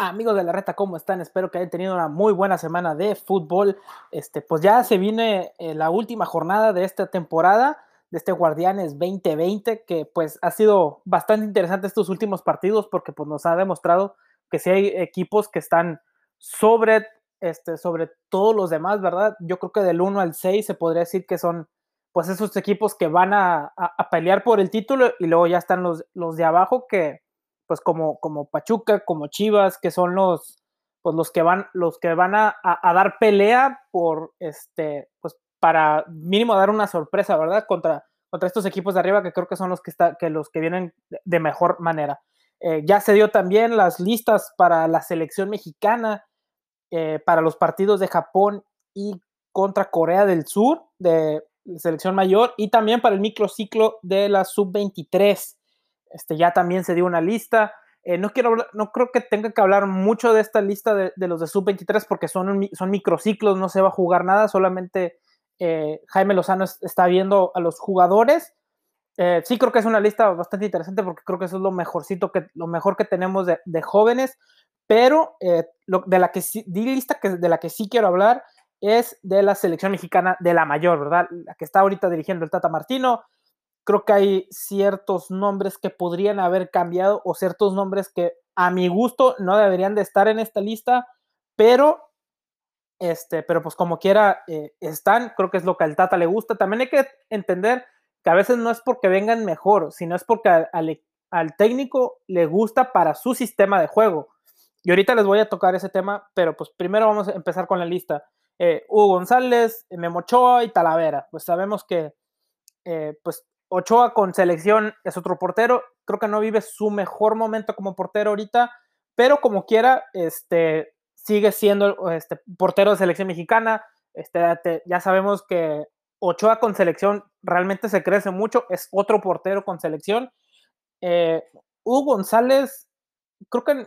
[0.00, 1.20] Amigos de la reta, ¿cómo están?
[1.20, 3.76] Espero que hayan tenido una muy buena semana de fútbol.
[4.12, 7.78] Este, pues ya se viene eh, la última jornada de esta temporada,
[8.12, 13.28] de este Guardianes 2020, que pues ha sido bastante interesante estos últimos partidos porque pues
[13.28, 14.14] nos ha demostrado
[14.52, 16.00] que si hay equipos que están
[16.36, 17.08] sobre,
[17.40, 19.36] este, sobre todos los demás, ¿verdad?
[19.40, 21.68] Yo creo que del 1 al 6 se podría decir que son
[22.12, 25.82] pues esos equipos que van a, a pelear por el título y luego ya están
[25.82, 27.22] los, los de abajo que
[27.68, 30.58] pues como, como Pachuca, como Chivas, que son los,
[31.02, 36.56] pues los que van, los que van a, dar pelea por este, pues para mínimo
[36.56, 37.66] dar una sorpresa, ¿verdad?
[37.68, 40.48] Contra, contra estos equipos de arriba que creo que son los que, está, que, los
[40.48, 42.20] que vienen de mejor manera.
[42.60, 46.24] Eh, ya se dio también las listas para la selección mexicana,
[46.90, 49.20] eh, para los partidos de Japón y
[49.52, 51.42] contra Corea del Sur, de
[51.76, 55.57] selección mayor, y también para el microciclo de la sub-23.
[56.12, 57.72] Este, ya también se dio una lista.
[58.04, 61.40] Eh, no, quiero, no creo que tenga que hablar mucho de esta lista de, los
[61.40, 65.18] de sub-23 porque son, son microciclos, no se va a jugar nada, solamente
[65.58, 68.54] eh, Jaime Lozano está viendo a los jugadores.
[69.16, 71.72] Eh, sí creo que es una lista bastante interesante porque creo que eso es lo
[71.72, 74.38] mejorcito que, lo mejor que tenemos de, jóvenes,
[74.86, 78.44] pero de la que sí, lista que, de la que sí quiero hablar
[78.80, 81.26] es de la selección mexicana de la mayor, ¿verdad?
[81.30, 83.22] La que está ahorita dirigiendo el Tata Martino,
[83.88, 88.86] creo que hay ciertos nombres que podrían haber cambiado o ciertos nombres que a mi
[88.88, 91.08] gusto no deberían de estar en esta lista,
[91.56, 91.98] pero
[92.98, 96.26] este, pero pues como quiera eh, están, creo que es lo que al Tata le
[96.26, 96.56] gusta.
[96.56, 97.86] También hay que entender
[98.22, 102.92] que a veces no es porque vengan mejor, sino es porque al, técnico le gusta
[102.92, 104.28] para su sistema de juego.
[104.82, 107.78] Y ahorita les voy a tocar ese tema, pero pues primero vamos a empezar con
[107.78, 108.22] la lista.
[108.58, 111.26] Eh, Hugo González, Memochoa y Talavera.
[111.30, 112.12] Pues sabemos que
[112.84, 115.82] eh, pues Ochoa con selección es otro portero.
[116.04, 118.72] Creo que no vive su mejor momento como portero ahorita,
[119.14, 123.84] pero como quiera, este, sigue siendo este, portero de selección mexicana.
[124.14, 125.86] Este, ya sabemos que
[126.20, 130.30] Ochoa con selección realmente se crece mucho, es otro portero con selección.
[131.00, 131.42] Eh,
[131.84, 132.88] Hugo González,
[133.48, 133.86] creo que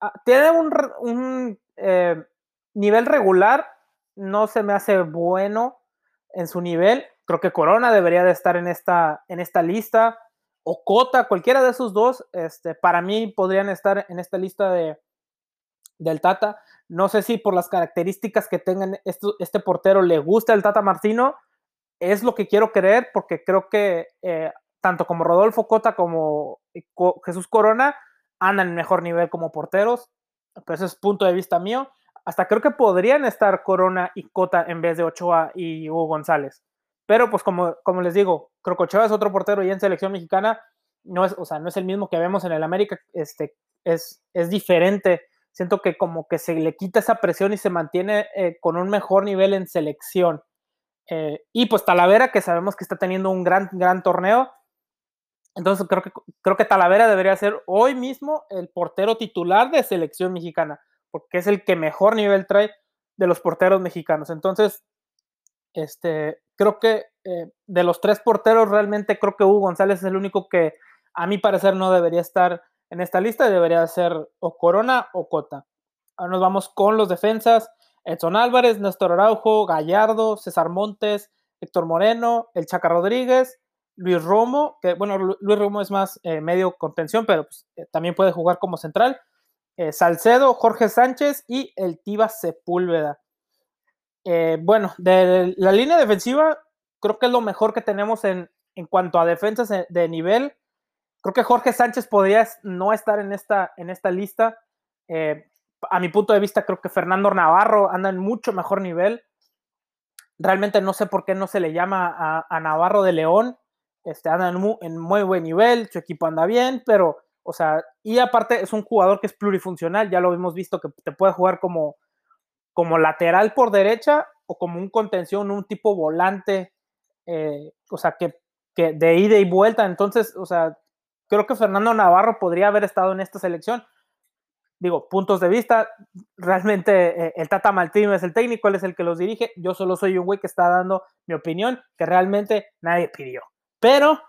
[0.00, 2.22] ah, tiene un, eh,
[2.74, 3.66] nivel regular,
[4.16, 5.78] no se me hace bueno
[6.34, 10.18] en su nivel, Creo que Corona debería de estar en esta, en esta lista.
[10.62, 14.98] O Cota, cualquiera de esos dos, este, para mí podrían estar en esta lista de,
[15.98, 16.60] del Tata.
[16.88, 21.36] No sé si por las características que tengan este portero le gusta el Tata Martino.
[22.00, 26.60] Es lo que quiero creer porque creo que eh, tanto como Rodolfo Cota como
[27.24, 27.96] Jesús Corona
[28.38, 30.10] andan en mejor nivel como porteros.
[30.54, 31.88] Pero ese es punto de vista mío.
[32.24, 36.62] Hasta creo que podrían estar Corona y Cota en vez de Ochoa y Hugo González.
[37.06, 40.60] Pero pues como, como les digo, Crococheva es otro portero y en selección mexicana
[41.04, 44.22] no es, o sea, no es el mismo que vemos en el América, este, es,
[44.34, 45.22] es diferente.
[45.52, 48.90] Siento que como que se le quita esa presión y se mantiene eh, con un
[48.90, 50.42] mejor nivel en selección.
[51.08, 54.50] Eh, y pues Talavera, que sabemos que está teniendo un gran, gran torneo.
[55.54, 56.10] Entonces creo que,
[56.42, 60.80] creo que Talavera debería ser hoy mismo el portero titular de selección mexicana,
[61.10, 62.70] porque es el que mejor nivel trae
[63.16, 64.28] de los porteros mexicanos.
[64.28, 64.84] Entonces,
[65.76, 70.16] este, creo que eh, de los tres porteros, realmente creo que Hugo González es el
[70.16, 70.74] único que,
[71.14, 75.66] a mi parecer, no debería estar en esta lista, debería ser o Corona o Cota.
[76.16, 77.70] Ahora nos vamos con los defensas.
[78.04, 83.58] Edson Álvarez, Néstor Araujo, Gallardo, César Montes, Héctor Moreno, El Chaca Rodríguez,
[83.96, 88.14] Luis Romo, que bueno, Luis Romo es más eh, medio contención, pero pues, eh, también
[88.14, 89.20] puede jugar como central.
[89.90, 93.20] Salcedo, Jorge Sánchez y el Tiba Sepúlveda.
[94.26, 96.58] Eh, bueno, de la línea defensiva,
[97.00, 100.52] creo que es lo mejor que tenemos en, en cuanto a defensas de nivel.
[101.22, 104.58] Creo que Jorge Sánchez podría no estar en esta, en esta lista.
[105.08, 105.48] Eh,
[105.90, 109.22] a mi punto de vista, creo que Fernando Navarro anda en mucho mejor nivel.
[110.38, 113.56] Realmente no sé por qué no se le llama a, Navarro de León.
[114.04, 117.82] Este, anda en muy, en muy, buen nivel, su equipo anda bien, pero, o sea,
[118.04, 121.32] y aparte es un jugador que es plurifuncional, ya lo hemos visto que te puede
[121.32, 121.96] jugar como,
[122.76, 126.74] como lateral por derecha o como un contención, un tipo volante,
[127.24, 128.34] eh, o sea, que,
[128.76, 129.86] de ida y vuelta.
[129.86, 130.76] Entonces, o sea,
[131.26, 133.82] creo que Fernando Navarro podría haber estado en esta selección.
[134.78, 135.88] Digo, puntos de vista,
[136.36, 139.72] realmente eh, el Tata Martino es el técnico, él es el que los dirige, yo
[139.72, 143.40] solo soy un güey que está dando mi opinión, que realmente nadie pidió.
[143.80, 144.20] Pero,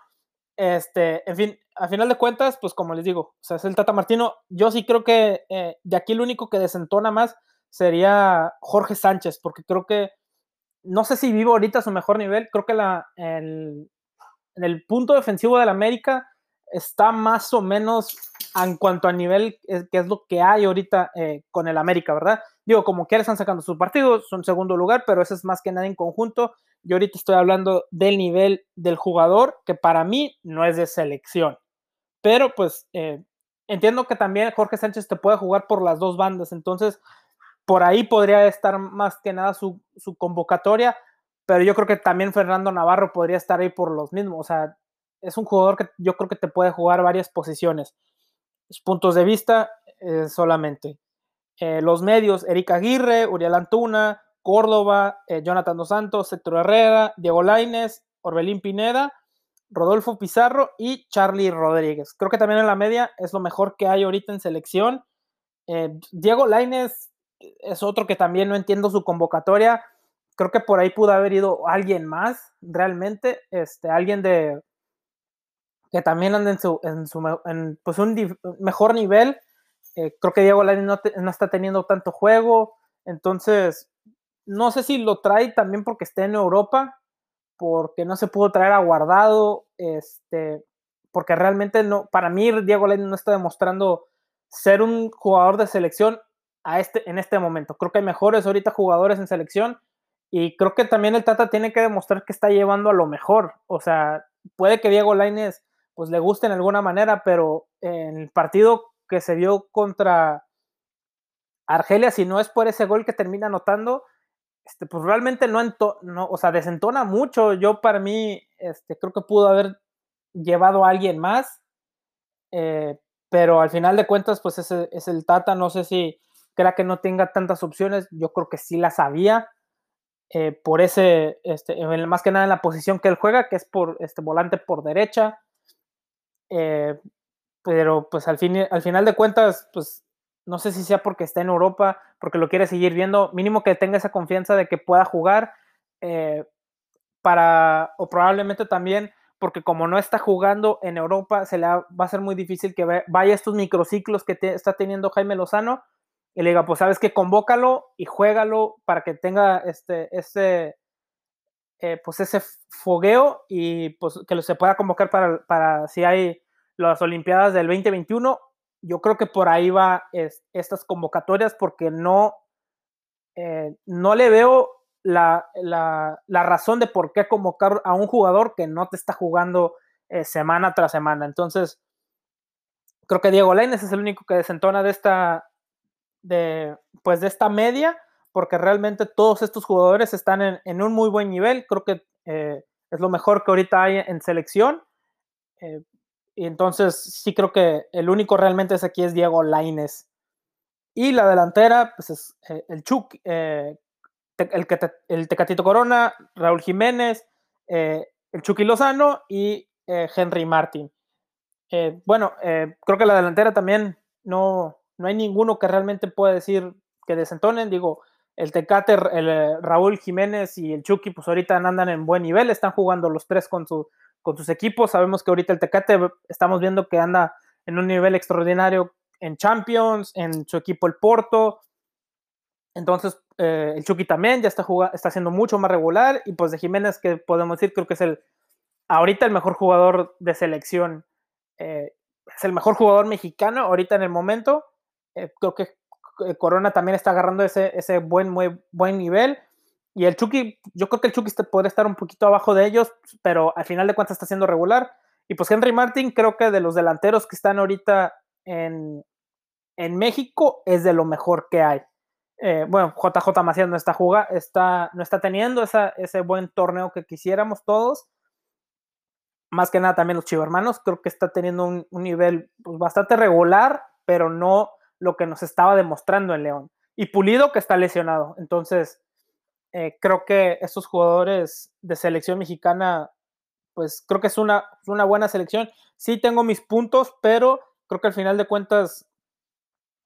[0.56, 3.76] este, en fin, a final de cuentas, pues como les digo, o sea, es el
[3.76, 7.36] Tata Martino, yo sí creo que eh, de aquí el único que desentona más
[7.70, 10.10] sería Jorge Sánchez, porque creo que,
[10.82, 13.90] no sé si vivo ahorita a su mejor nivel, creo que la, el,
[14.56, 16.28] en el punto defensivo del América
[16.70, 18.16] está más o menos
[18.54, 22.40] en cuanto a nivel, que es lo que hay ahorita eh, con el América, ¿verdad?
[22.64, 25.72] Digo, como que están sacando sus partidos, son segundo lugar, pero eso es más que
[25.72, 26.54] nada en conjunto.
[26.82, 31.56] Yo ahorita estoy hablando del nivel del jugador, que para mí no es de selección.
[32.20, 33.22] Pero pues eh,
[33.68, 37.00] entiendo que también Jorge Sánchez te puede jugar por las dos bandas, entonces
[37.68, 40.96] por ahí podría estar más que nada su, su convocatoria,
[41.44, 44.78] pero yo creo que también Fernando Navarro podría estar ahí por los mismos, o sea,
[45.20, 47.94] es un jugador que yo creo que te puede jugar varias posiciones.
[48.84, 49.70] Puntos de vista
[50.00, 50.98] eh, solamente.
[51.60, 57.42] Eh, los medios, Erika Aguirre, Uriel Antuna, Córdoba, eh, Jonathan Dos Santos, Héctor Herrera, Diego
[57.42, 59.12] Laines, Orbelín Pineda,
[59.68, 62.14] Rodolfo Pizarro y Charlie Rodríguez.
[62.14, 65.04] Creo que también en la media es lo mejor que hay ahorita en selección.
[66.12, 69.84] Diego Laines es otro que también no entiendo su convocatoria.
[70.36, 74.60] Creo que por ahí pudo haber ido alguien más, realmente, este, alguien de,
[75.90, 79.38] que también anda en su, en su en, pues un mejor nivel.
[79.96, 83.90] Eh, creo que Diego Lainez no, no, está teniendo tanto juego, entonces
[84.46, 87.00] no sé si lo trae también porque esté en Europa,
[87.56, 90.64] porque no se pudo traer a Guardado, este,
[91.10, 94.06] porque realmente no, para mí Diego Lainez no está demostrando
[94.48, 96.20] ser un jugador de selección
[96.64, 97.76] este, en este momento.
[97.76, 99.78] Creo que hay mejores ahorita jugadores en selección
[100.30, 103.54] y creo que también el Tata tiene que demostrar que está llevando a lo mejor.
[103.66, 104.26] O sea,
[104.56, 105.64] puede que Diego Lainez
[105.94, 110.46] pues le guste en alguna manera, pero en el partido que se vio contra
[111.66, 114.04] Argelia, si no es por ese gol que termina anotando,
[114.64, 115.60] este, pues realmente no,
[116.02, 117.54] no, o sea, desentona mucho.
[117.54, 119.80] Yo para mí, este, creo que pudo haber
[120.34, 121.60] llevado a alguien más,
[122.52, 122.98] eh,
[123.30, 125.54] pero al final de cuentas, pues ese es el Tata.
[125.54, 126.20] No sé si
[126.58, 128.08] crea que no tenga tantas opciones.
[128.10, 129.48] Yo creo que sí las había.
[130.30, 131.76] Eh, por ese, este,
[132.06, 134.82] más que nada en la posición que él juega, que es por este volante por
[134.82, 135.40] derecha.
[136.50, 136.98] Eh,
[137.62, 140.04] pero pues al, fin, al final de cuentas, pues
[140.46, 143.76] no sé si sea porque está en Europa, porque lo quiere seguir viendo, mínimo que
[143.76, 145.52] tenga esa confianza de que pueda jugar
[146.00, 146.44] eh,
[147.22, 152.08] para, o probablemente también porque como no está jugando en Europa, se le va a
[152.08, 155.84] ser muy difícil que vaya estos microciclos que está teniendo Jaime Lozano
[156.34, 160.76] y le diga, pues sabes que convócalo y juégalo para que tenga este, este,
[161.80, 166.42] eh, pues ese fogueo y pues que se pueda convocar para, para si hay
[166.76, 168.38] las Olimpiadas del 2021.
[168.82, 170.04] Yo creo que por ahí va
[170.52, 172.34] estas convocatorias porque no,
[173.34, 174.70] eh, no le veo
[175.02, 179.12] la, la, la, razón de por qué convocar a un jugador que no te está
[179.12, 179.74] jugando
[180.08, 181.26] eh, semana tras semana.
[181.26, 181.80] Entonces,
[183.06, 185.47] creo que Diego Lainez es el único que desentona de esta,
[186.22, 187.96] de, pues de esta media
[188.38, 191.66] porque realmente todos estos jugadores están en, un muy buen nivel.
[191.66, 194.82] Creo que eh, es lo mejor que ahorita hay en selección.
[195.60, 195.82] Eh,
[196.36, 200.08] y entonces sí creo que el único realmente es aquí es Diego Laines.
[200.94, 203.76] Y la delantera, pues es eh, el Chuck, el,
[205.08, 207.26] el, Tecatito Corona, Raúl Jiménez,
[207.66, 210.92] el Chucky Lozano y Henry Martin.
[212.04, 216.74] bueno, creo que la delantera también no, no hay ninguno que realmente pueda decir
[217.06, 217.70] que desentonen.
[217.70, 218.02] Digo,
[218.36, 222.50] el Tecate, el eh, Raúl Jiménez y el Chucky, pues ahorita andan en buen nivel,
[222.50, 223.88] están jugando los tres con, su,
[224.22, 224.90] con sus equipos.
[224.90, 227.34] Sabemos que ahorita el Tecate estamos viendo que anda
[227.66, 231.60] en un nivel extraordinario en Champions, en su equipo el Porto.
[232.74, 236.22] Entonces, eh, el Chucky también ya está, jugando, está siendo mucho más regular.
[236.24, 238.20] Y pues de Jiménez, que podemos decir, creo que es el
[238.88, 241.04] ahorita el mejor jugador de selección.
[241.58, 241.92] Eh,
[242.36, 244.64] es el mejor jugador mexicano ahorita en el momento.
[245.14, 245.68] Creo que
[246.26, 249.38] eh, Corona también está agarrando ese, ese buen, muy buen nivel.
[249.94, 252.92] Y el Chucky, yo creo que el Chucky podría estar un poquito abajo de ellos,
[253.22, 254.92] pero al final de cuentas está siendo regular.
[255.28, 259.04] Y pues Henry Martin, creo que de los delanteros que están ahorita en,
[259.76, 261.82] en México, es de lo mejor que hay.
[262.40, 266.92] Eh, bueno, JJ Macías no está, jugando, está, no está teniendo esa, ese buen torneo
[266.92, 268.06] que quisiéramos todos.
[269.50, 273.16] Más que nada también los chivermanos, creo que está teniendo un, un nivel pues, bastante
[273.16, 276.70] regular, pero no lo que nos estaba demostrando en León.
[276.96, 278.34] Y Pulido que está lesionado.
[278.38, 279.00] Entonces,
[279.72, 283.10] eh, creo que estos jugadores de selección mexicana,
[283.74, 285.70] pues creo que es una, una buena selección.
[285.96, 289.08] Sí tengo mis puntos, pero creo que al final de cuentas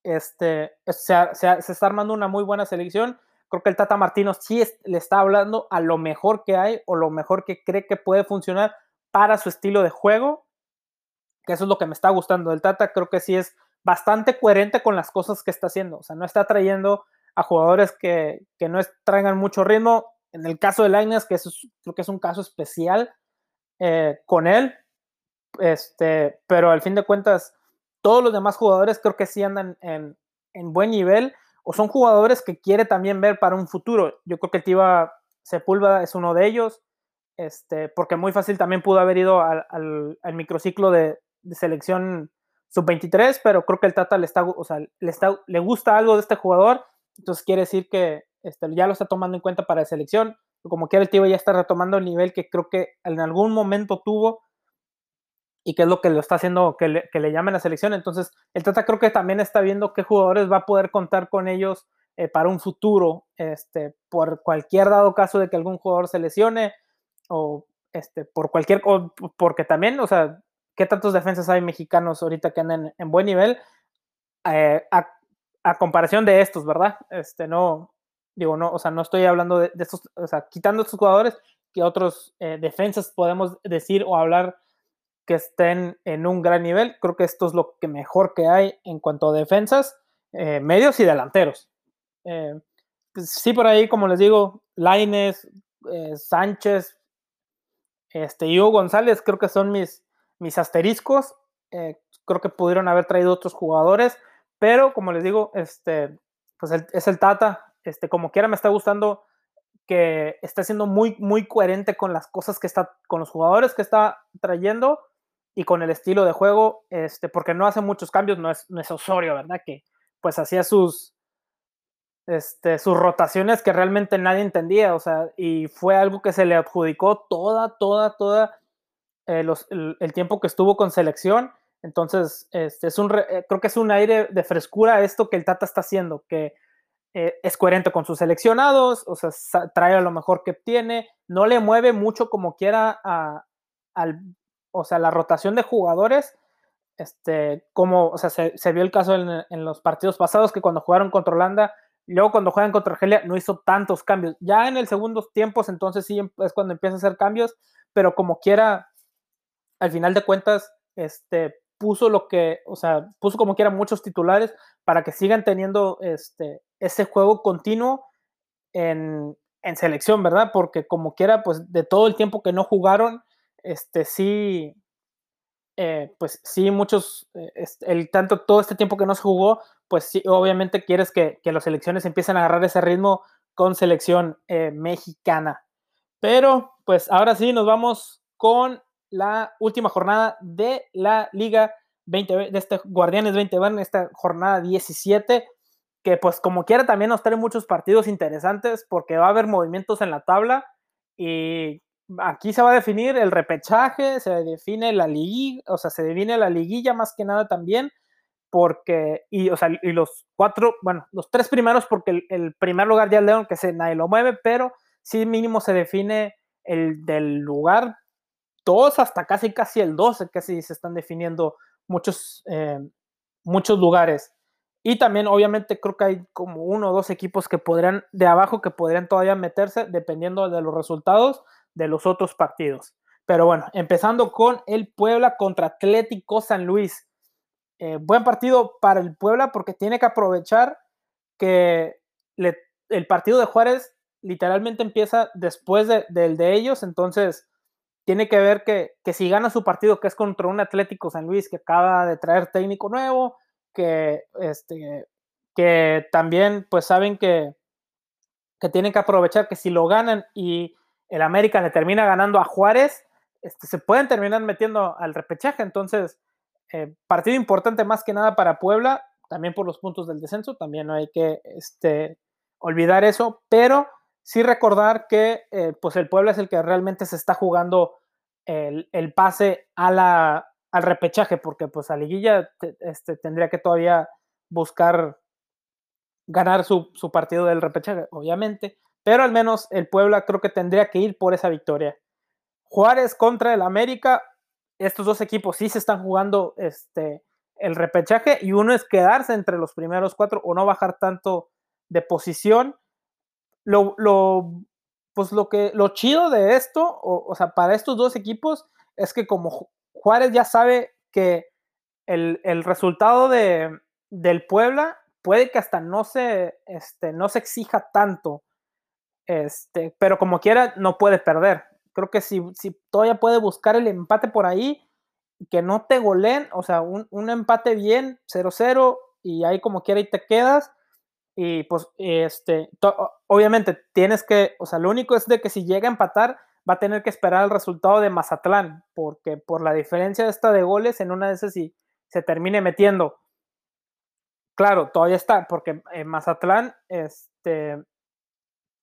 [0.02, 3.20] este, se, está armando una muy buena selección.
[3.48, 6.96] Creo que el Tata Martino sí le está hablando a lo mejor que hay o
[6.96, 8.74] lo mejor que cree que puede funcionar
[9.10, 10.46] para su estilo de juego,
[11.44, 12.92] que eso es lo que me está gustando del Tata.
[12.92, 15.98] Creo que sí es bastante coherente con las cosas que está haciendo.
[15.98, 20.06] O sea, no está trayendo a jugadores que, no traigan mucho ritmo.
[20.32, 23.12] En el caso de Lainez, que es, creo que es un caso especial
[23.78, 24.74] eh, con él,
[25.58, 27.54] este, pero al fin de cuentas,
[28.00, 30.16] todos los demás jugadores creo que sí andan en,
[30.54, 31.34] en buen nivel
[31.64, 34.20] o son jugadores que quiere también ver para un futuro.
[34.24, 35.12] Yo creo que Tiva
[35.42, 36.82] Sepúlveda es uno de ellos,
[37.36, 42.30] este, porque muy fácil también pudo haber ido al, al, microciclo de, de selección
[42.72, 46.14] sub-23, pero creo que el Tata le, está, o sea, le, está, le gusta algo
[46.14, 46.84] de este jugador,
[47.18, 50.36] entonces quiere decir que este, ya lo está tomando en cuenta para la selección.
[50.62, 54.00] Como quiera, el Tiva ya está retomando el nivel que creo que en algún momento
[54.04, 54.42] tuvo
[55.64, 57.92] y que es lo que lo está haciendo que le, que le la selección.
[57.92, 61.48] Entonces, el Tata creo que también está viendo qué jugadores va a poder contar con
[61.48, 61.86] ellos
[62.16, 66.72] eh, para un futuro, este, por cualquier dado caso de que algún jugador se lesione
[67.28, 68.82] o este, por cualquier,
[69.36, 70.42] porque también, o sea,
[70.74, 73.58] qué tantos defensas hay mexicanos ahorita que andan en, buen nivel
[74.44, 76.96] eh, a, comparación de estos, ¿verdad?
[77.10, 77.94] Este, no,
[78.34, 81.38] digo, no, o sea, no estoy hablando de, estos, o sea, quitando estos jugadores,
[81.72, 84.58] que otros eh, defensas podemos decir o hablar
[85.24, 86.96] que estén en un gran nivel.
[87.00, 89.96] Creo que esto es lo que mejor que hay en cuanto a defensas,
[90.32, 91.70] eh, medios y delanteros.
[92.24, 95.48] Pues sí, por ahí, como les digo, Laines,
[96.16, 96.98] Sánchez,
[98.10, 100.02] este, Hugo González, creo que son mis,
[100.42, 101.34] mis asteriscos.
[101.70, 104.18] creo que pudieron haber traído otros jugadores,
[104.58, 106.18] pero como les digo, este,
[106.58, 107.72] pues es el Tata.
[107.84, 109.24] Este, como quiera, me está gustando
[109.86, 113.82] que está siendo muy, muy coherente con las cosas que está, con los jugadores que
[113.82, 115.00] está trayendo
[115.54, 118.80] y con el estilo de juego, este, porque no hace muchos cambios, no es, no
[118.80, 119.60] es Osorio, ¿verdad?
[119.64, 119.84] Que
[120.20, 121.14] pues hacía sus,
[122.26, 126.54] este, sus rotaciones que realmente nadie entendía, o sea, y fue algo que se le
[126.54, 128.61] adjudicó toda, toda, toda
[129.26, 129.44] eh,
[130.00, 131.52] el, tiempo que estuvo con selección.
[131.82, 135.44] Entonces, este, es un, eh, creo que es un aire de frescura esto que el
[135.44, 136.54] Tata está haciendo, que
[137.14, 139.30] eh, es coherente con sus seleccionados, o sea,
[139.74, 143.44] trae lo mejor que tiene, no le mueve mucho como quiera a,
[143.94, 144.20] al
[144.72, 146.34] o sea, la rotación de jugadores,
[146.96, 151.10] este, como, o sea, se, vio el caso en, los partidos pasados que cuando jugaron
[151.10, 151.74] contra Holanda,
[152.06, 154.36] luego cuando juegan contra Argelia no hizo tantos cambios.
[154.40, 157.54] Ya en el segundo tiempos, entonces sí es cuando empieza a hacer cambios,
[157.92, 158.88] pero como quiera,
[159.82, 164.54] al final de cuentas, este, puso lo que, o sea, puso como quiera muchos titulares
[164.84, 168.04] para que sigan teniendo este, ese juego continuo
[168.72, 170.50] en, en selección, ¿verdad?
[170.52, 173.22] Porque como quiera, pues de todo el tiempo que no jugaron,
[173.64, 174.74] este sí,
[175.76, 180.04] eh, pues sí, muchos, eh, el tanto todo este tiempo que no se jugó, pues
[180.04, 183.22] sí, obviamente quieres que, las selecciones empiecen a agarrar ese ritmo
[183.54, 185.64] con selección eh, mexicana.
[186.20, 188.80] Pero, pues ahora sí, nos vamos con
[189.12, 191.72] la última jornada de la Liga
[192.06, 195.46] 20, de este Guardianes 20 van, esta jornada 17,
[196.02, 200.00] que pues como quiera también nos trae muchos partidos interesantes porque va a haber movimientos
[200.00, 200.64] en la tabla
[201.16, 201.82] y
[202.18, 206.38] aquí se va a definir el repechaje, se define la liguilla, o sea, se define
[206.38, 207.90] la liguilla más que nada también,
[208.50, 213.10] porque, y, o sea, y los cuatro, bueno, los tres primeros, porque el, primer lugar
[213.10, 217.38] ya el León, que se, nadie lo mueve, pero sí mínimo se define el del
[217.38, 217.96] lugar
[218.64, 222.78] dos hasta casi casi el 12, casi se están definiendo muchos, eh,
[223.44, 224.32] muchos lugares.
[224.82, 228.60] Y también, obviamente, creo que hay como uno o dos equipos que podrían, de abajo,
[228.60, 231.42] que podrían todavía meterse, dependiendo de los resultados
[231.74, 232.94] de los otros partidos.
[233.24, 237.08] Pero bueno, empezando con el Puebla contra Atlético San Luis.
[237.78, 240.78] Eh, buen partido para el Puebla porque tiene que aprovechar
[241.38, 242.00] que
[242.36, 247.48] el partido de Juárez literalmente empieza después del de, ellos, entonces
[248.04, 251.26] tiene que ver que, que, si gana su partido, que es contra un Atlético San
[251.26, 253.36] Luis que acaba de traer técnico nuevo,
[253.72, 255.06] que, este,
[255.54, 257.54] que también pues saben que,
[258.60, 260.74] que tienen que aprovechar que si lo ganan y
[261.08, 263.04] el América le termina ganando a Juárez,
[263.42, 265.62] este, se pueden terminar metiendo al repechaje.
[265.62, 266.18] Entonces,
[266.72, 270.86] eh, partido importante más que nada para Puebla, también por los puntos del descenso, también
[270.86, 272.18] no hay que este,
[272.58, 273.88] olvidar eso, pero
[274.22, 277.98] sí recordar que eh, pues el Puebla es el que realmente se está jugando
[278.44, 282.50] el, pase a la, al repechaje, porque pues a Liguilla
[282.80, 284.08] este, tendría que todavía
[284.50, 285.18] buscar
[286.26, 290.90] ganar su, su partido del repechaje, obviamente, pero al menos el Puebla creo que tendría
[290.90, 291.96] que ir por esa victoria.
[292.64, 294.22] Juárez contra el América,
[294.78, 297.22] estos dos equipos sí se están jugando este,
[297.56, 301.50] el repechaje y uno es quedarse entre los primeros cuatro o no bajar tanto
[301.88, 302.76] de posición.
[303.64, 303.94] Lo,
[305.14, 308.66] pues lo, que, lo chido de esto, o, sea, para estos dos equipos,
[308.96, 311.46] es que como Juárez ya sabe que
[312.06, 313.78] el, resultado de,
[314.10, 318.42] del Puebla puede que hasta no se, este, no se exija tanto
[319.26, 321.64] este, pero como quiera, no puede perder.
[321.92, 324.88] Creo que si, si todavía puede buscar el empate por ahí
[325.50, 330.00] que no te goleen, o sea, un, un empate bien, 0-0, y ahí como quiera
[330.00, 330.70] y te quedas.
[331.34, 332.68] Y pues, este,
[333.32, 336.74] obviamente tienes que, o sea, lo único es de que si llega a empatar, va
[336.74, 341.00] a tener que esperar el resultado de Mazatlán, porque por la diferencia esta de goles,
[341.00, 341.74] en una de esas si
[342.08, 343.20] se termine metiendo.
[344.54, 347.82] Claro, todavía está, porque en Mazatlán, este,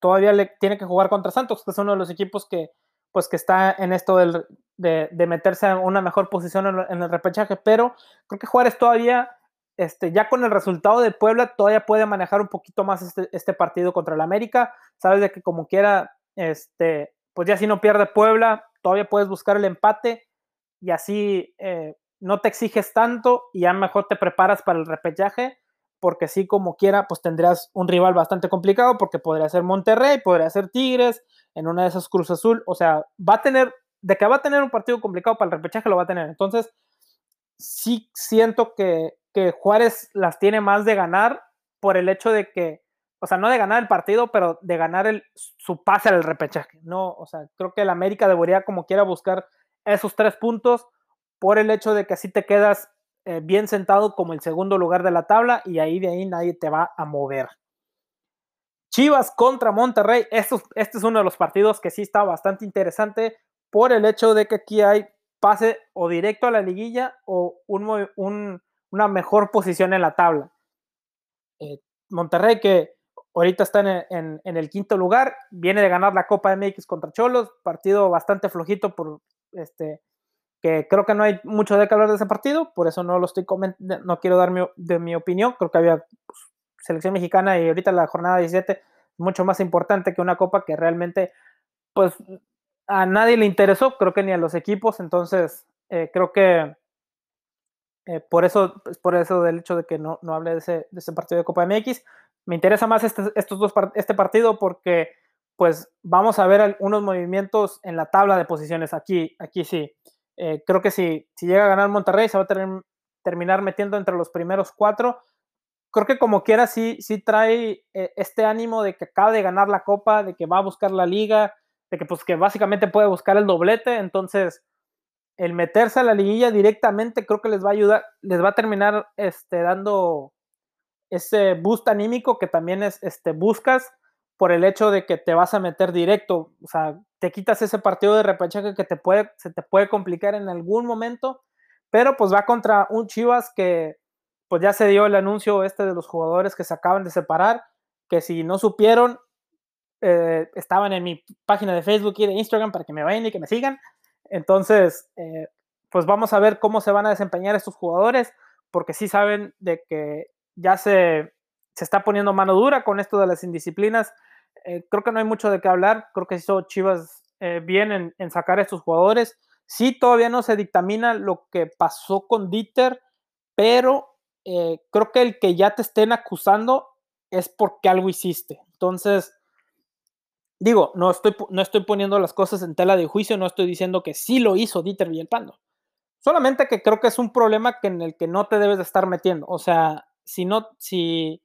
[0.01, 2.72] todavía le tiene que jugar contra Santos, que es uno de los equipos que,
[3.12, 7.10] pues, que está en esto de, de, meterse en una mejor posición en, en, el
[7.10, 7.94] repechaje, pero
[8.25, 9.29] creo que Juárez todavía,
[9.79, 13.53] este, ya con el resultado de Puebla, todavía puede manejar un poquito más este, este
[13.53, 14.75] partido contra el América.
[14.98, 19.55] Sabes de que como quiera, este, pues ya si no pierde Puebla, todavía puedes buscar
[19.55, 20.27] el empate
[20.81, 25.57] y así eh, no te exiges tanto y ya mejor te preparas para el repechaje,
[26.01, 30.50] porque sí como quiera, pues tendrás un rival bastante complicado, porque podría ser Monterrey, podría
[30.50, 31.24] ser Tigres,
[31.55, 34.41] en una de esas Cruz Azul, o sea, va a tener, de que va a
[34.41, 36.27] tener un partido complicado para el repechaje, lo va a tener.
[36.27, 36.69] Entonces,
[37.57, 41.43] sí siento que, que Juárez las tiene más de ganar
[41.79, 42.83] por el hecho de que
[43.21, 46.79] o sea, no de ganar el partido, pero de ganar el, su pase al repechaje.
[46.83, 49.45] No, o sea, creo que el América debería como quiera buscar
[49.86, 50.88] esos tres puntos
[51.38, 52.89] por el hecho de que así te quedas
[53.25, 56.53] eh, bien sentado como el segundo lugar de la tabla y ahí de ahí nadie
[56.53, 57.50] te va a mover.
[58.91, 63.38] Chivas contra Monterrey, este es uno de los partidos que sí está bastante interesante
[63.69, 65.05] por el hecho de que aquí hay
[65.39, 70.51] pase o directo a la liguilla o un, un, una mejor posición en la tabla.
[71.60, 71.79] Eh,
[72.10, 73.00] Monterrey que
[73.36, 78.10] Ahorita está en, el quinto lugar, viene de ganar la Copa MX contra Cholos, partido
[78.10, 80.01] bastante flojito por este
[80.62, 83.17] que creo que no hay mucho de qué hablar de ese partido, por eso no
[83.17, 83.46] lo estoy
[83.79, 86.39] no quiero dar mi, de mi opinión, creo que había pues,
[86.79, 88.81] selección mexicana y ahorita la jornada 17
[89.18, 91.31] mucho más importante que una copa que realmente
[91.94, 92.14] pues
[92.87, 96.75] a nadie le interesó, creo que ni a los equipos, entonces eh, creo que
[98.09, 101.13] eh, por eso, pues, por eso del hecho de que no, no hable de ese,
[101.13, 102.03] partido de Copa MX,
[102.48, 105.11] me interesa más este, estos dos, este partido porque
[105.55, 109.95] pues vamos a ver unos movimientos en la tabla de posiciones aquí, aquí sí.
[110.37, 112.81] Eh, creo que si, si llega a ganar Monterrey se va a
[113.24, 115.19] terminar metiendo entre los primeros cuatro.
[115.91, 119.69] Creo que como quiera sí, sí trae eh, este ánimo de que acaba de ganar
[119.69, 121.53] la copa, de que va a buscar la liga,
[121.91, 124.63] de que pues que básicamente puede buscar el doblete, entonces
[125.40, 128.56] el meterse a la liguilla directamente creo que les va a ayudar, les va a
[128.56, 130.34] terminar este, dando
[131.10, 133.90] ese boost anímico que también es, este, buscas
[134.38, 137.80] por el hecho de que te vas a meter directo, o sea, te quitas ese
[137.80, 141.42] partido de repechaje que te puede, se te puede complicar en algún momento,
[141.90, 143.96] pero pues va contra un Chivas que
[144.50, 147.64] pues ya se dio el anuncio este de los jugadores que se acaban de separar,
[148.10, 149.20] que si no supieron,
[150.02, 153.32] eh, estaban en mi página de Facebook y de Instagram para que me vayan y
[153.32, 153.80] que me sigan.
[154.29, 155.48] Entonces, eh,
[155.89, 158.33] pues vamos a ver cómo se van a desempeñar estos jugadores,
[158.72, 161.33] porque sí saben de que ya se,
[161.75, 164.13] se está poniendo mano dura con esto de las indisciplinas.
[164.65, 166.09] Eh, creo que no hay mucho de qué hablar.
[166.13, 169.39] Creo que hizo Chivas eh, bien en, en, sacar a estos jugadores.
[169.65, 173.01] Sí, todavía no se dictamina lo que pasó con Dieter,
[173.55, 174.07] pero
[174.92, 176.87] creo que el que ya te estén acusando
[177.29, 178.59] es porque algo hiciste.
[178.72, 179.39] Entonces,
[180.59, 184.03] digo, no estoy, no estoy poniendo las cosas en tela de juicio, no estoy diciendo
[184.03, 185.59] que sí lo hizo Dieter Villalpando.
[186.19, 188.83] Solamente que creo que es un problema que en el que no te debes de
[188.83, 189.45] estar metiendo.
[189.48, 191.41] O sea, si no, si,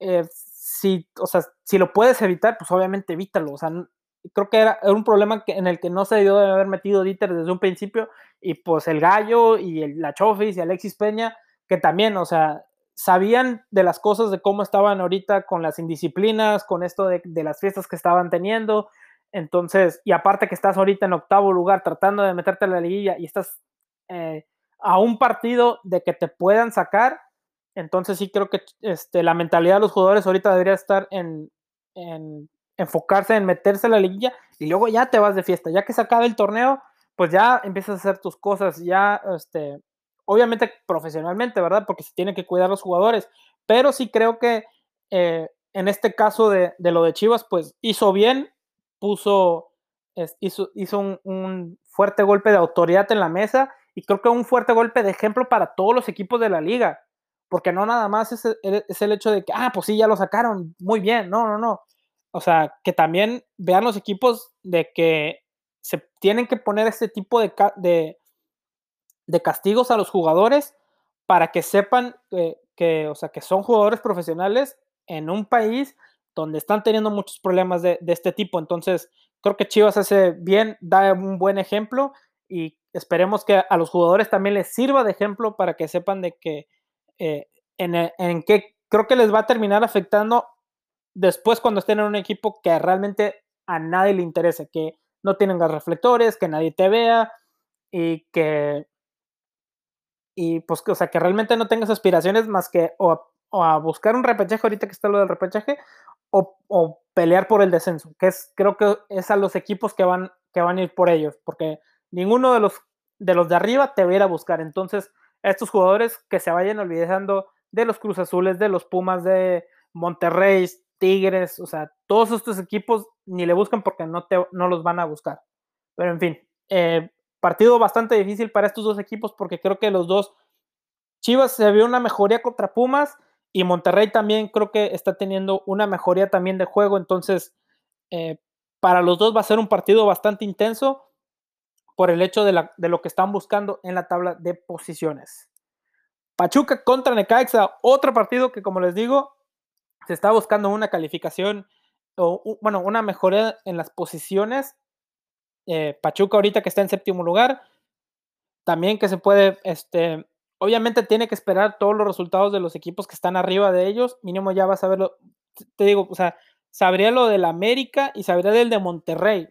[0.00, 3.52] eh, si, o sea, si lo puedes evitar, pues obviamente evítalo.
[3.52, 3.70] O sea,
[4.32, 7.04] creo que era, un problema que, en el que no se debió de haber metido
[7.04, 8.10] Dieter desde un principio.
[8.40, 11.36] Y pues el Gallo y el, la Chofis y Alexis Peña,
[11.68, 12.64] que también, o sea,
[13.00, 17.58] sabían de las cosas, de cómo estaban ahorita con las indisciplinas, con esto de, las
[17.58, 18.90] fiestas que estaban teniendo.
[19.32, 23.16] Entonces, y aparte que estás ahorita en octavo lugar tratando de meterte en la liguilla
[23.18, 23.58] y estás
[24.08, 24.44] eh,
[24.80, 27.20] a un partido de que te puedan sacar,
[27.74, 31.50] entonces sí creo que este, la mentalidad de los jugadores ahorita debería estar en,
[32.76, 35.70] enfocarse en meterse a la liguilla y luego ya te vas de fiesta.
[35.70, 36.82] Ya que se acabe el torneo,
[37.16, 39.80] pues ya empiezas a hacer tus cosas, ya, este,
[40.30, 41.84] obviamente profesionalmente, ¿verdad?
[41.86, 43.28] Porque se tiene que cuidar los jugadores,
[43.66, 44.64] pero sí creo que
[45.10, 48.50] eh, en este caso de, lo de Chivas, pues hizo bien,
[48.98, 49.72] puso,
[50.40, 54.72] hizo, hizo un, fuerte golpe de autoridad en la mesa y creo que un fuerte
[54.72, 57.00] golpe de ejemplo para todos los equipos de la liga
[57.50, 58.44] porque no nada más es,
[59.02, 61.80] el hecho de que, ah, pues sí, ya lo sacaron, muy bien, no, no, no.
[62.30, 65.40] O sea, que también vean los equipos de que
[65.80, 68.19] se tienen que poner este tipo de, de,
[69.38, 70.74] castigos a los jugadores
[71.26, 72.16] para que sepan
[72.76, 75.96] que, o sea, que son jugadores profesionales en un país
[76.34, 78.58] donde están teniendo muchos problemas de, de, este tipo.
[78.58, 82.12] Entonces, creo que Chivas hace bien, da un buen ejemplo
[82.48, 86.36] y esperemos que a los jugadores también les sirva de ejemplo para que sepan de
[86.40, 86.66] que
[87.18, 90.46] eh, en, en qué creo que les va a terminar afectando
[91.14, 95.60] después cuando estén en un equipo que realmente a nadie le interese, que no tienen
[95.60, 97.32] reflectores, que nadie te vea
[97.92, 98.86] y que
[100.34, 104.24] y pues o sea que realmente no tengas aspiraciones más que o a, buscar un
[104.24, 105.78] repechaje ahorita que está lo del repechaje
[106.30, 110.04] o, o, pelear por el descenso, que es creo que es a los equipos que
[110.04, 112.80] van que van a ir por ellos, porque ninguno de los
[113.18, 114.60] de los de arriba te va a ir a buscar.
[114.60, 115.12] Entonces,
[115.42, 120.66] estos jugadores que se vayan olvidando de los Cruz Azules, de los Pumas de Monterrey,
[120.98, 124.98] Tigres, o sea, todos estos equipos ni le buscan porque no, te, no los van
[124.98, 125.40] a buscar.
[125.96, 126.38] Pero en fin,
[126.68, 127.10] eh,
[127.40, 130.32] partido bastante difícil para estos dos equipos porque creo que los dos,
[131.20, 133.16] Chivas se vio una mejoría contra Pumas
[133.52, 137.54] y Monterrey también creo que está teniendo una mejoría también de juego, entonces
[138.10, 138.38] eh,
[138.80, 141.04] para los dos va a ser un partido bastante intenso
[141.96, 145.50] por el hecho de, de lo que están buscando en la tabla de posiciones.
[146.36, 149.36] Pachuca contra Necaxa, otro partido que como les digo,
[150.06, 151.66] se está buscando una calificación
[152.16, 154.76] o bueno, una mejora en las posiciones.
[155.66, 157.62] Eh, Pachuca ahorita que está en séptimo lugar,
[158.64, 160.26] también que se puede, este,
[160.58, 164.18] obviamente tiene que esperar todos los resultados de los equipos que están arriba de ellos,
[164.22, 165.16] mínimo ya vas a verlo,
[165.76, 166.36] te digo, o sea,
[166.70, 169.48] sabría lo del América y sabría del de Monterrey,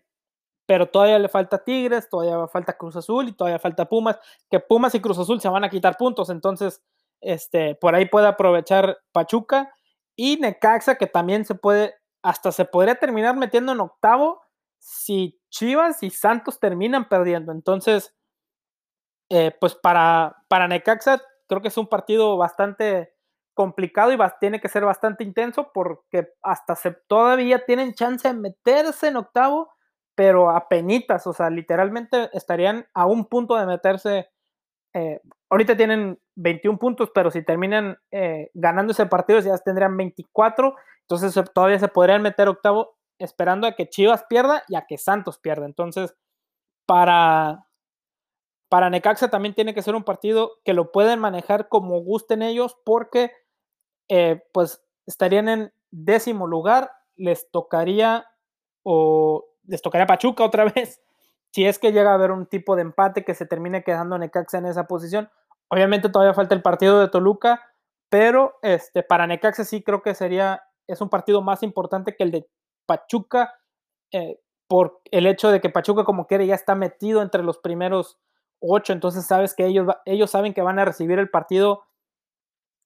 [0.65, 4.19] pero todavía le falta Tigres, todavía falta Cruz Azul y todavía falta Pumas,
[4.49, 6.81] que Pumas y Cruz Azul se van a quitar puntos, entonces
[7.21, 9.73] este, por ahí puede aprovechar Pachuca
[10.15, 14.41] y Necaxa, que también se puede, hasta se podría terminar metiendo en octavo
[14.79, 17.51] si Chivas y Santos terminan perdiendo.
[17.51, 18.15] Entonces,
[19.29, 23.13] eh, pues para, para Necaxa creo que es un partido bastante
[23.53, 29.07] complicado y tiene que ser bastante intenso porque hasta se, todavía tienen chance de meterse
[29.07, 29.69] en octavo
[30.19, 34.27] pero a penitas, o sea, literalmente estarían a un punto de meterse.
[34.93, 40.75] Eh, ahorita tienen 21 puntos, pero si terminan eh, ganando ese partido ya tendrían 24,
[41.07, 45.38] entonces todavía se podrían meter octavo esperando a que Chivas pierda y a que Santos
[45.38, 45.65] pierda.
[45.65, 46.15] Entonces,
[46.86, 47.67] para,
[48.69, 52.77] para Necaxa también tiene que ser un partido que lo pueden manejar como gusten ellos,
[52.84, 53.32] porque
[54.08, 58.25] eh, pues estarían en décimo lugar, les tocaría
[58.84, 61.01] o les tocaría Pachuca otra vez.
[61.51, 64.60] Si es que llega a haber un tipo de empate que se termine quedando Necaxa
[64.60, 65.29] en esa posición.
[65.67, 67.62] Obviamente todavía falta el partido de Toluca,
[68.10, 72.32] pero este, para Necaxa sí creo que sería, es un partido más importante que el
[72.32, 72.47] de
[72.89, 73.54] Pachuca,
[74.12, 78.17] eh, por el hecho de que Pachuca como quiere ya está metido entre los primeros
[78.60, 81.84] ocho, entonces sabes que ellos, ellos saben que van a recibir el partido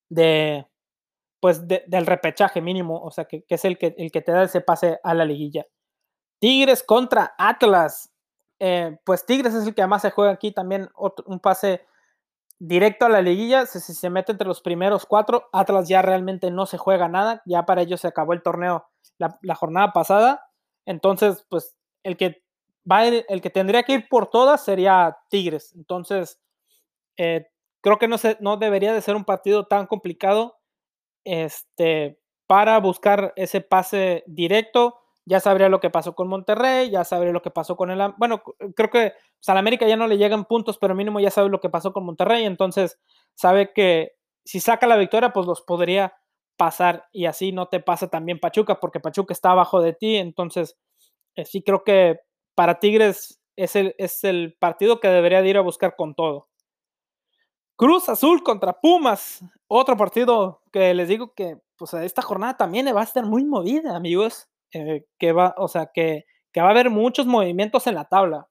[0.09, 0.67] de,
[1.39, 4.59] pues del repechaje mínimo, o sea, que, es el que, el que te da ese
[4.59, 5.65] pase a la liguilla.
[6.39, 8.11] Tigres contra Atlas.
[8.59, 10.89] Eh, pues Tigres es el que además se juega aquí también
[11.25, 11.85] un pase
[12.65, 13.65] directo a la liguilla.
[13.65, 17.41] Si se, mete entre los primeros cuatro, Atlas ya realmente no se juega nada.
[17.45, 20.49] Ya para ellos se acabó el torneo la, jornada pasada.
[20.85, 22.43] Entonces, pues el que
[22.89, 25.73] va el que tendría que ir por todas sería Tigres.
[25.75, 26.41] Entonces,
[27.17, 27.47] eh,
[27.81, 30.57] creo que no, se, no debería de ser un partido tan complicado
[31.25, 37.31] este, para buscar ese pase directo ya sabría lo que pasó con Monterrey, ya sabría
[37.31, 38.13] lo que pasó con el...
[38.17, 38.43] Bueno,
[38.75, 41.49] creo que pues, a la América ya no le llegan puntos, pero mínimo ya sabe
[41.49, 42.99] lo que pasó con Monterrey, entonces
[43.35, 44.13] sabe que
[44.45, 46.13] si saca la victoria, pues los podría
[46.57, 50.77] pasar y así no te pasa también Pachuca, porque Pachuca está abajo de ti, entonces
[51.35, 52.19] eh, sí creo que
[52.55, 56.49] para Tigres es el, es el partido que debería de ir a buscar con todo.
[57.75, 63.01] Cruz Azul contra Pumas, otro partido que les digo que pues esta jornada también va
[63.01, 64.47] a estar muy movida, amigos.
[64.73, 66.25] Eh, que va, o sea, que,
[66.57, 68.47] va a haber muchos movimientos en la tabla.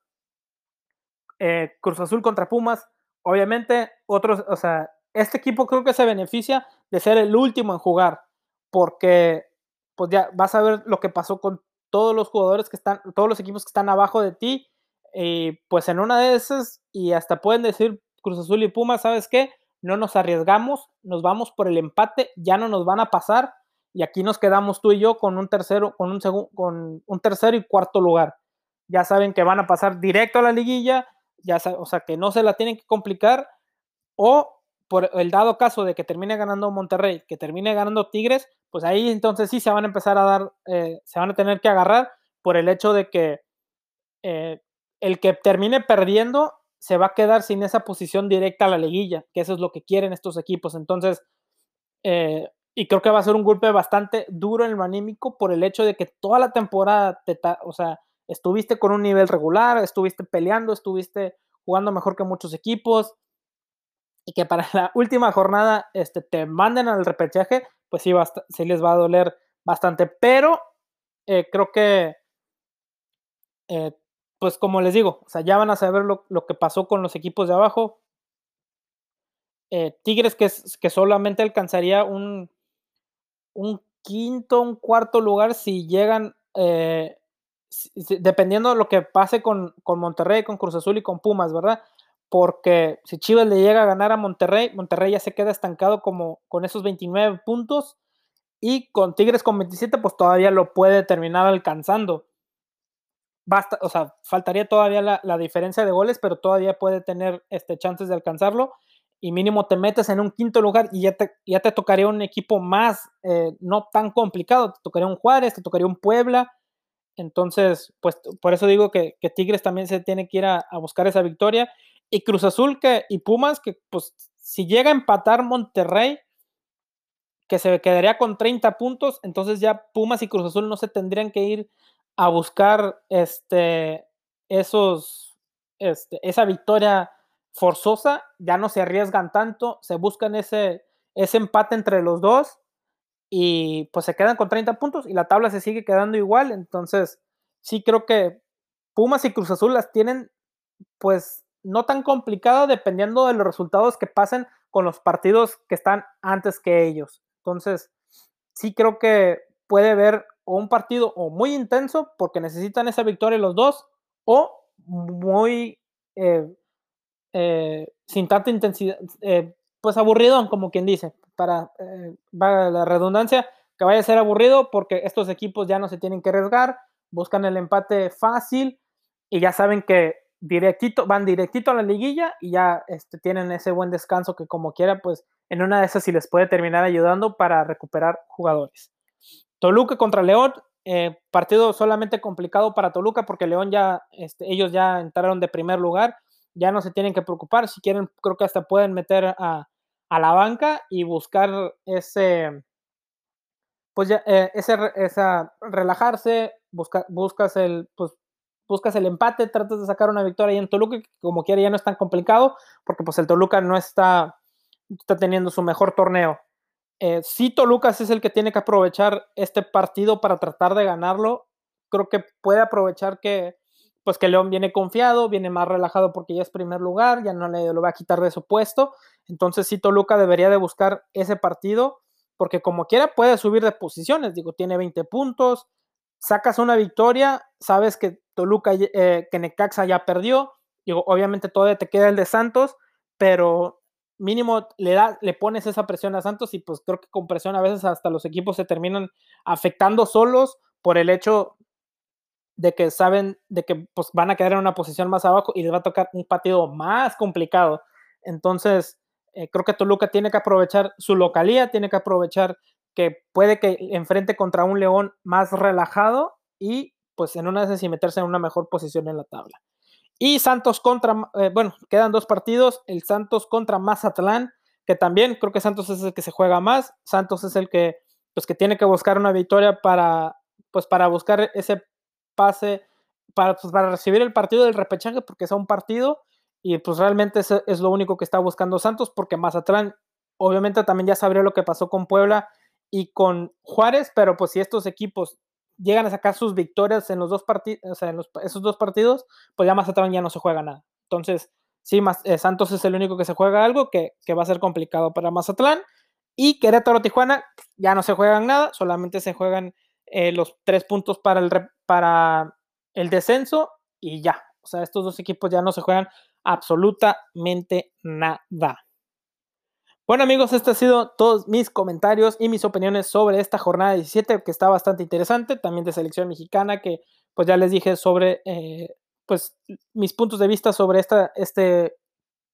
[1.39, 2.87] Eh, Cruz Azul contra Pumas,
[3.23, 7.79] obviamente, otros, o sea, este equipo creo que se beneficia de ser el último en
[7.81, 8.21] jugar,
[8.71, 9.45] porque
[9.97, 13.29] pues ya vas a ver lo que pasó con todos los jugadores que están, todos
[13.29, 14.69] los equipos que están abajo de ti,
[15.13, 19.29] y pues en una de esas, y hasta pueden decir Cruz Azul y Pumas, ¿sabes
[19.29, 19.51] qué?
[19.83, 23.53] No nos arriesgamos, nos vamos por el empate, ya no nos van a pasar,
[23.93, 27.21] y aquí nos quedamos tú y yo con un tercero, con un segundo, con un
[27.21, 28.37] tercero y cuarto lugar.
[28.89, 31.07] Ya saben que van a pasar directo a la liguilla,
[31.39, 33.49] ya o sea que no se la tienen que complicar,
[34.17, 38.85] o por el dado caso de que termine ganando Monterrey, que termine ganando Tigres, pues
[38.85, 41.69] ahí entonces sí se van a empezar a dar, eh, se van a tener que
[41.69, 42.11] agarrar
[42.43, 43.41] por el hecho de que
[44.23, 44.61] eh,
[45.01, 49.25] el que termine perdiendo se va a quedar sin esa posición directa a la liguilla,
[49.33, 50.75] que eso es lo que quieren estos equipos.
[50.75, 51.23] Entonces,
[52.03, 55.53] eh, y creo que va a ser un golpe bastante duro en lo anímico por
[55.53, 59.79] el hecho de que toda la temporada, te o sea, estuviste con un nivel regular,
[59.79, 63.15] estuviste peleando, estuviste jugando mejor que muchos equipos
[64.25, 68.13] y que para la última jornada este, te manden al repechaje, pues sí,
[68.49, 70.07] sí les va a doler bastante.
[70.07, 70.59] Pero
[71.27, 72.17] eh, creo que,
[73.69, 73.93] eh,
[74.39, 77.15] pues como les digo, o sea, ya van a saber lo, que pasó con los
[77.17, 78.01] equipos de abajo.
[79.71, 82.51] Eh, Tigres que, que solamente alcanzaría un,
[83.55, 86.35] un quinto, un cuarto lugar si llegan,
[87.95, 91.81] dependiendo de lo que pase con, con Monterrey, con Cruz Azul y con Pumas, ¿verdad?
[92.33, 96.41] porque si Chivas le llega a ganar a Monterrey, Monterrey ya se queda estancado como
[96.49, 97.99] con esos 29 puntos
[98.59, 102.25] y con Tigres con 27 pues todavía lo puede terminar alcanzando.
[103.45, 108.09] Basta, o sea, faltaría todavía la, diferencia de goles, pero todavía puede tener este, chances
[108.09, 108.73] de alcanzarlo
[109.23, 112.21] y mínimo te metes en un quinto lugar y ya te, ya te tocaría un
[112.21, 116.53] equipo más, eh, no tan complicado, te tocaría un Juárez, te tocaría un Puebla,
[117.17, 121.23] entonces, pues por eso digo que, Tigres también se tiene que ir a buscar esa
[121.23, 121.71] victoria.
[122.11, 126.19] Y Cruz Azul que, y Pumas, que pues si llega a empatar Monterrey,
[127.49, 131.31] que se quedaría con 30 puntos, entonces ya Pumas y Cruz Azul no se tendrían
[131.31, 131.71] que ir
[132.17, 134.05] a buscar este,
[134.49, 135.39] esos,
[135.79, 137.11] este, esa victoria
[137.53, 140.85] forzosa, ya no se arriesgan tanto, se buscan ese,
[141.15, 142.59] ese empate entre los dos
[143.31, 147.21] y pues se quedan con 30 puntos y la tabla se sigue quedando igual, entonces
[147.61, 148.43] sí creo que
[148.95, 150.31] Pumas y Cruz Azul las tienen
[150.99, 156.05] pues no tan complicado dependiendo de los resultados que pasen con los partidos que están
[156.23, 157.23] antes que ellos.
[157.39, 157.91] Entonces,
[158.55, 163.55] sí creo que puede haber un partido o muy intenso porque necesitan esa victoria los
[163.55, 163.87] dos
[164.25, 165.79] o muy
[166.17, 166.47] eh,
[167.33, 171.71] eh, sin tanta intensidad, eh, pues aburrido, como quien dice, para,
[172.33, 176.29] la redundancia, que vaya a ser aburrido porque estos equipos ya no se tienen que
[176.29, 176.79] arriesgar,
[177.11, 178.79] buscan el empate fácil
[179.29, 183.71] y ya saben que directito, van directito a la liguilla y ya este, tienen ese
[183.71, 187.37] buen descanso que como quiera, pues en una de esas sí les puede terminar ayudando
[187.37, 188.93] para recuperar jugadores.
[189.59, 190.53] Toluca contra León,
[190.85, 195.79] eh, partido solamente complicado para Toluca porque León ya, este, ellos ya entraron de primer
[195.79, 196.17] lugar,
[196.55, 199.69] ya no se tienen que preocupar, si quieren creo que hasta pueden meter a,
[200.11, 202.63] la banca y buscar ese,
[203.95, 208.13] pues ya, eh, ese, esa, relajarse, busca, buscas el, pues
[208.69, 211.77] buscas el empate, tratas de sacar una victoria ahí en Toluca, como quiera ya no
[211.77, 214.39] es tan complicado, porque pues el Toluca no está,
[214.91, 216.39] está teniendo su mejor torneo.
[217.05, 221.49] Eh, si Toluca es el que tiene que aprovechar este partido para tratar de ganarlo.
[221.91, 223.57] Creo que puede aprovechar que,
[224.05, 227.49] pues que León viene confiado, viene más relajado porque ya es primer lugar, ya no
[227.49, 228.95] le lo va a quitar de su puesto.
[229.29, 232.01] Entonces si Toluca debería de buscar ese partido,
[232.37, 234.35] porque como quiera puede subir de posiciones.
[234.35, 235.69] Digo, tiene 20 puntos,
[236.19, 240.53] sacas una victoria, sabes que Toluca, eh, que Necaxa ya perdió,
[240.85, 242.77] digo, obviamente todavía te queda el de Santos,
[243.17, 243.83] pero
[244.19, 247.57] mínimo le, da, le pones esa presión a Santos y pues creo que con presión
[247.57, 249.11] a veces hasta los equipos se terminan
[249.45, 251.57] afectando solos por el hecho
[252.57, 255.63] de que saben de que pues, van a quedar en una posición más abajo y
[255.63, 257.83] les va a tocar un partido más complicado.
[258.23, 258.99] Entonces,
[259.35, 262.59] eh, creo que Toluca tiene que aprovechar su localía, tiene que aprovechar
[262.95, 267.83] que puede que enfrente contra un León más relajado y pues en una de esas
[267.83, 269.61] y meterse en una mejor posición en la tabla.
[270.19, 274.53] Y Santos contra, eh, bueno, quedan dos partidos, el Santos contra Mazatlán,
[274.87, 277.97] que también creo que Santos es el que se juega más, Santos es el que,
[278.35, 280.37] pues que tiene que buscar una victoria para,
[280.71, 281.83] pues para buscar ese
[282.43, 282.83] pase,
[283.35, 286.23] para, pues, para recibir el partido del repechaje, porque es un partido,
[286.61, 289.95] y pues realmente es, lo único que está buscando Santos, porque Mazatlán
[290.39, 292.49] obviamente también ya sabría lo que pasó con Puebla
[292.91, 295.39] y con Juárez, pero pues si estos equipos
[295.77, 299.25] llegan a sacar sus victorias en los dos partidos, o sea, en esos dos partidos,
[299.55, 300.85] pues ya más atrás ya no se juega nada.
[301.05, 301.51] Entonces,
[301.83, 304.59] sí, más, eh, Santos es el único que se juega algo que, va a ser
[304.59, 305.81] complicado para Mazatlán.
[306.35, 307.45] Y Querétaro Tijuana
[307.77, 309.75] ya no se juegan nada, solamente se juegan
[310.07, 311.51] eh, los tres puntos para el,
[311.93, 312.57] para
[312.95, 313.69] el descenso
[314.01, 314.43] y ya.
[314.63, 316.09] O sea, estos dos equipos ya no se juegan
[316.43, 318.79] absolutamente nada.
[320.07, 324.43] Bueno amigos, estos han sido todos mis comentarios y mis opiniones sobre esta jornada 17
[324.43, 327.01] que está bastante interesante, también de selección mexicana que
[327.35, 329.55] pues ya les dije sobre eh, pues
[329.93, 331.95] mis puntos de vista sobre esta, este,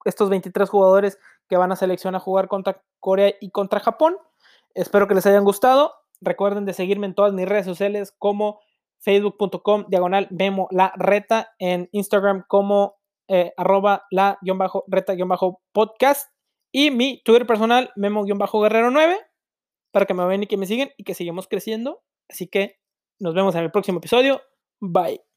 [0.05, 1.17] estos 23 jugadores
[1.49, 4.17] que van a selección a jugar contra Corea y contra Japón.
[4.75, 5.95] Espero que les hayan gustado.
[6.21, 8.59] Recuerden de seguirme en todas mis redes sociales como
[9.01, 12.97] facebook.com diagonal memo la reta, en Instagram como
[13.29, 14.39] eh, arroba la
[14.87, 15.15] reta
[15.73, 16.31] podcast
[16.73, 19.17] y mi Twitter personal, memo-guerrero9,
[19.93, 22.03] para que me vean y que me siguen y que sigamos creciendo.
[22.29, 22.77] Así que
[23.19, 24.43] nos vemos en el próximo episodio.
[24.81, 25.28] Bye.